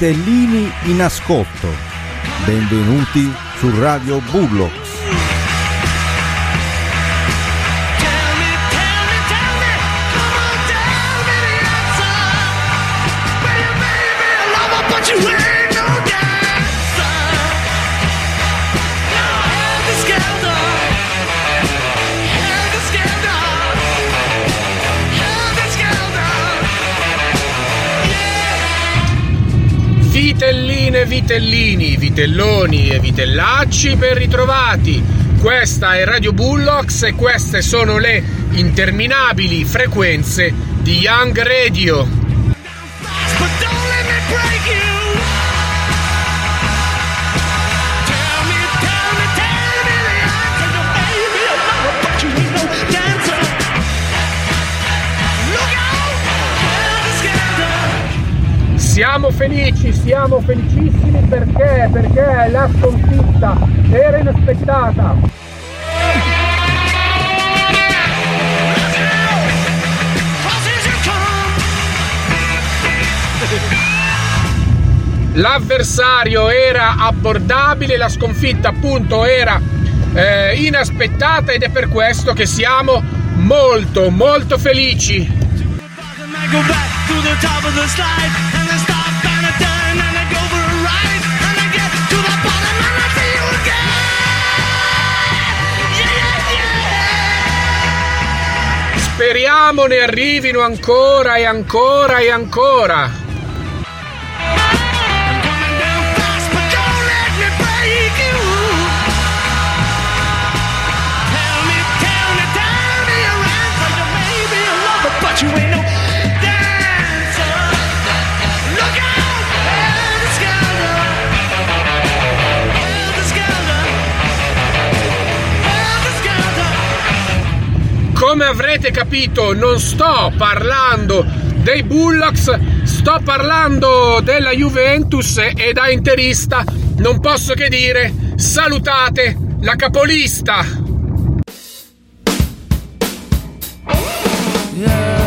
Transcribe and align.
Vitellini 0.00 0.72
in 0.84 1.02
ascolto. 1.02 1.68
Benvenuti 2.46 3.30
su 3.58 3.70
Radio 3.80 4.18
Bullocks. 4.30 4.79
Vitelline, 30.90 31.06
vitellini, 31.06 31.96
vitelloni 31.96 32.88
e 32.88 32.98
vitellacci 32.98 33.94
ben 33.94 34.14
ritrovati. 34.14 35.00
Questa 35.40 35.94
è 35.94 36.04
Radio 36.04 36.32
Bullocks 36.32 37.04
e 37.04 37.14
queste 37.14 37.62
sono 37.62 37.98
le 37.98 38.20
interminabili 38.50 39.64
frequenze 39.64 40.52
di 40.82 40.98
Young 40.98 41.40
Radio. 41.40 42.08
Siamo 59.00 59.30
felici, 59.30 59.94
siamo 59.94 60.42
felicissimi 60.42 61.26
perché? 61.26 61.88
Perché 61.90 62.50
la 62.50 62.68
sconfitta 62.78 63.56
era 63.90 64.18
inaspettata. 64.18 65.16
L'avversario 75.32 76.50
era 76.50 76.96
abbordabile, 76.98 77.96
la 77.96 78.10
sconfitta 78.10 78.68
appunto 78.68 79.24
era 79.24 79.58
eh, 80.12 80.56
inaspettata 80.56 81.52
ed 81.52 81.62
è 81.62 81.70
per 81.70 81.88
questo 81.88 82.34
che 82.34 82.44
siamo 82.44 83.02
molto 83.36 84.10
molto 84.10 84.58
felici. 84.58 85.26
Speriamo 99.20 99.84
ne 99.84 99.98
arrivino 99.98 100.60
ancora 100.60 101.36
e 101.36 101.44
ancora 101.44 102.20
e 102.20 102.30
ancora. 102.30 103.29
Come 128.40 128.52
avrete 128.52 128.90
capito, 128.90 129.52
non 129.52 129.78
sto 129.78 130.32
parlando 130.34 131.26
dei 131.56 131.82
Bullocks, 131.82 132.84
sto 132.84 133.20
parlando 133.22 134.20
della 134.22 134.52
Juventus 134.52 135.36
e 135.36 135.74
da 135.74 135.90
interista 135.90 136.64
non 136.96 137.20
posso 137.20 137.52
che 137.52 137.68
dire 137.68 138.10
salutate 138.36 139.36
la 139.60 139.76
capolista. 139.76 140.64
think 144.80 145.19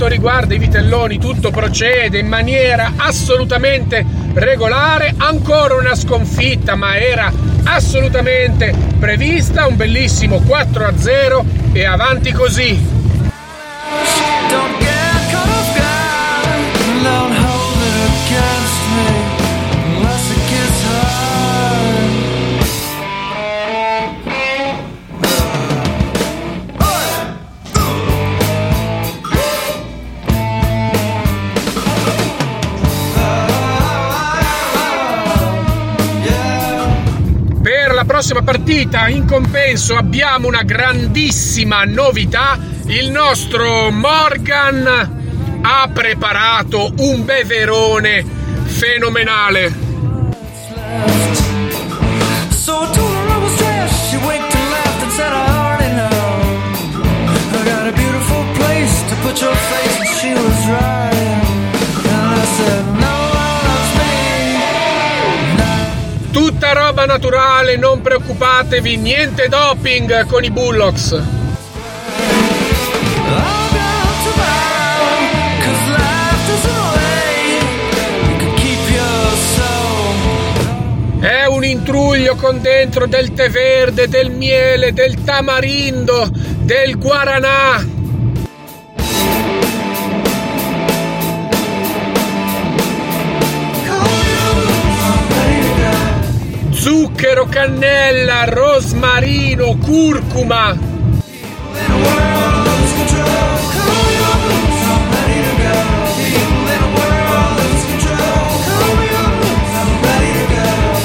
quanto 0.00 0.06
riguarda 0.06 0.54
i 0.54 0.58
vitelloni, 0.58 1.18
tutto 1.18 1.50
procede 1.50 2.18
in 2.18 2.26
maniera 2.26 2.92
assolutamente 2.96 4.02
regolare. 4.32 5.12
Ancora 5.18 5.74
una 5.74 5.94
sconfitta, 5.94 6.74
ma 6.74 6.96
era 6.96 7.30
assolutamente 7.64 8.74
prevista. 8.98 9.66
Un 9.66 9.76
bellissimo 9.76 10.40
4 10.40 10.86
a 10.86 10.96
0 10.96 11.44
e 11.72 11.84
avanti 11.84 12.32
così. 12.32 12.82
Don't 14.48 14.78
get 14.78 15.30
caught 15.30 15.48
off 15.48 15.76
guard. 15.76 17.02
Don't 17.02 17.36
hold 17.36 17.82
it 17.82 17.94
against 18.24 18.59
prossima 38.10 38.42
partita, 38.42 39.06
in 39.06 39.24
compenso, 39.24 39.94
abbiamo 39.94 40.48
una 40.48 40.64
grandissima 40.64 41.84
novità. 41.84 42.58
Il 42.86 43.08
nostro 43.08 43.92
Morgan 43.92 45.60
ha 45.62 45.90
preparato 45.94 46.92
un 46.96 47.24
beverone 47.24 48.24
fenomenale. 48.64 49.72
So 52.48 52.88
naturale, 67.10 67.76
non 67.76 68.00
preoccupatevi, 68.02 68.96
niente 68.96 69.48
doping 69.48 70.26
con 70.26 70.44
i 70.44 70.50
Bullocks. 70.50 71.20
È 81.18 81.44
un 81.46 81.64
intruglio 81.64 82.36
con 82.36 82.60
dentro 82.60 83.06
del 83.06 83.32
tè 83.32 83.50
verde, 83.50 84.06
del 84.06 84.30
miele, 84.30 84.92
del 84.92 85.24
tamarindo, 85.24 86.30
del 86.60 86.96
guaranà. 86.96 87.99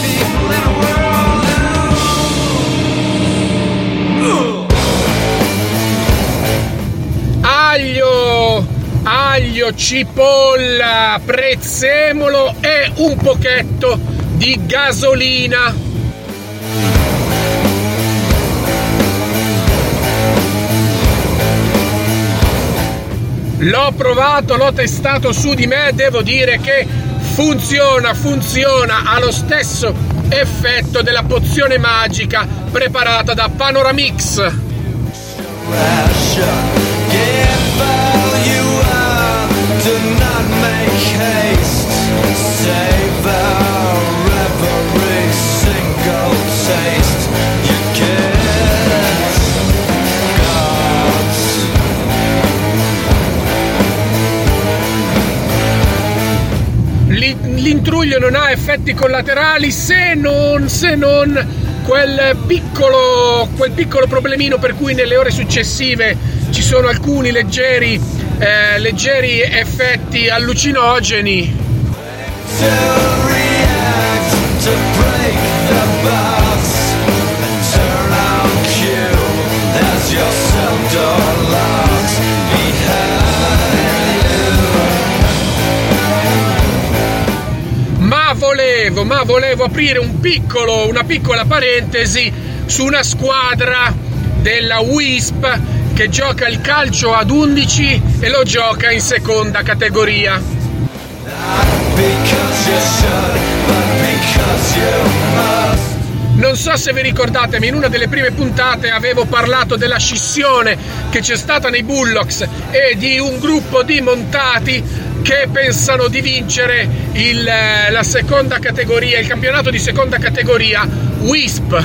People 0.02 0.54
in 0.54 0.64
a 0.64 0.72
world 0.80 1.44
Aglio, 7.42 8.66
aglio, 9.04 9.74
cipolla, 9.76 11.20
prezzemolo 11.26 12.56
e 12.62 12.92
un 12.96 13.18
pochetto 13.18 14.15
di 14.36 14.60
gasolina. 14.66 15.74
L'ho 23.58 23.94
provato, 23.96 24.58
l'ho 24.58 24.74
testato 24.74 25.32
su 25.32 25.54
di 25.54 25.66
me, 25.66 25.92
devo 25.94 26.22
dire 26.22 26.60
che 26.60 26.86
funziona, 27.34 28.14
funziona, 28.14 29.04
ha 29.06 29.20
lo 29.20 29.32
stesso 29.32 29.94
effetto 30.30 31.02
della 31.02 31.24
pozione 31.24 31.78
magica 31.78 32.46
preparata 32.72 33.34
da 33.34 33.50
Panoramix. 33.56 34.64
ration. 35.68 36.76
L'intruglio 58.06 58.30
non 58.30 58.40
ha 58.40 58.52
effetti 58.52 58.94
collaterali 58.94 59.72
se 59.72 60.14
non, 60.14 60.70
se 60.70 60.94
non 60.94 61.82
quel 61.84 62.38
piccolo, 62.46 63.50
quel 63.58 63.72
piccolo 63.72 64.06
problemino 64.06 64.60
per 64.60 64.76
cui 64.76 64.94
nelle 64.94 65.18
ore 65.18 65.32
successive 65.32 66.16
ci 66.52 66.62
sono 66.62 66.88
alcuni 66.88 67.32
leggeri, 67.32 68.00
eh, 68.38 68.78
leggeri 68.78 69.42
effetti 69.42 70.30
allucinogeni. 70.30 71.64
Volevo, 88.96 89.04
ma 89.04 89.24
volevo 89.24 89.66
aprire 89.66 90.00
un 90.00 90.20
piccolo, 90.22 90.88
una 90.88 91.04
piccola 91.04 91.44
parentesi 91.46 92.32
su 92.66 92.86
una 92.86 93.04
squadra 93.04 93.94
della 94.40 94.80
WISP 94.80 95.60
che 95.94 96.08
gioca 96.10 96.48
il 96.48 96.62
calcio 96.62 97.14
ad 97.14 97.30
11 97.30 98.02
e 98.22 98.30
lo 98.30 98.44
gioca 98.44 98.92
in 98.92 99.02
seconda 99.02 99.64
categoria. 99.64 100.42
Non 106.36 106.56
so 106.58 106.76
se 106.76 106.94
vi 106.94 107.02
ricordate, 107.02 107.60
ma 107.60 107.66
in 107.66 107.76
una 107.76 107.88
delle 107.88 108.08
prime 108.08 108.32
puntate 108.32 108.90
avevo 108.90 109.26
parlato 109.26 109.78
della 109.78 109.98
scissione 109.98 110.78
che 111.10 111.20
c'è 111.20 111.36
stata 111.36 111.70
nei 111.70 111.84
Bullocks 111.84 112.48
e 112.72 112.96
di 112.98 113.20
un 113.20 113.40
gruppo 113.40 113.84
di 113.84 114.02
montati 114.02 114.84
che 115.26 115.48
pensano 115.52 116.08
di 116.08 116.22
vincere 116.22 116.88
il, 117.14 117.48
eh, 117.48 117.90
la 117.90 118.04
seconda 118.04 118.60
categoria, 118.60 119.18
il 119.18 119.26
campionato 119.26 119.72
di 119.72 119.80
seconda 119.80 120.20
categoria 120.20 120.88
WISP. 121.22 121.84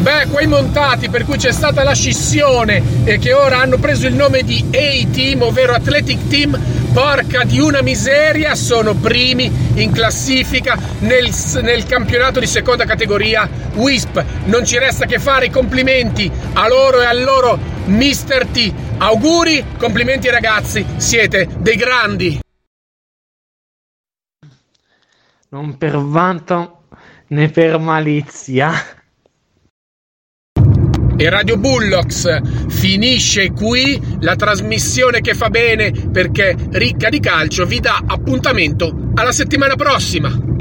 Beh, 0.00 0.26
quei 0.30 0.46
montati 0.46 1.08
per 1.08 1.24
cui 1.24 1.38
c'è 1.38 1.50
stata 1.50 1.82
la 1.82 1.94
scissione 1.94 2.82
e 3.04 3.18
che 3.18 3.32
ora 3.32 3.60
hanno 3.60 3.78
preso 3.78 4.06
il 4.06 4.12
nome 4.12 4.42
di 4.42 4.62
A-Team, 4.70 5.40
ovvero 5.40 5.72
Athletic 5.72 6.28
Team, 6.28 6.60
porca 6.92 7.44
di 7.44 7.58
una 7.58 7.82
miseria, 7.82 8.54
sono 8.54 8.94
primi 8.94 9.50
in 9.74 9.92
classifica 9.92 10.78
nel, 11.00 11.30
nel 11.62 11.84
campionato 11.86 12.40
di 12.40 12.46
seconda 12.46 12.84
categoria 12.84 13.48
WISP. 13.74 14.24
Non 14.44 14.64
ci 14.64 14.78
resta 14.78 15.06
che 15.06 15.18
fare 15.18 15.46
i 15.46 15.50
complimenti 15.50 16.30
a 16.52 16.68
loro 16.68 17.00
e 17.00 17.06
al 17.06 17.22
loro 17.22 17.58
Mr. 17.86 18.46
T. 18.46 18.72
Auguri, 18.98 19.64
complimenti 19.78 20.30
ragazzi, 20.30 20.84
siete 20.96 21.48
dei 21.58 21.76
grandi. 21.76 22.40
non 25.52 25.76
per 25.76 25.96
vanto 25.96 26.84
né 27.28 27.48
per 27.48 27.78
malizia. 27.78 28.72
E 31.22 31.30
Radio 31.30 31.56
Bullocks 31.56 32.66
finisce 32.68 33.52
qui 33.52 33.96
la 34.22 34.34
trasmissione 34.34 35.20
che 35.20 35.34
fa 35.34 35.50
bene 35.50 35.92
perché 35.92 36.56
ricca 36.72 37.10
di 37.10 37.20
calcio 37.20 37.64
vi 37.64 37.78
dà 37.78 38.02
appuntamento 38.04 39.12
alla 39.14 39.30
settimana 39.30 39.76
prossima. 39.76 40.51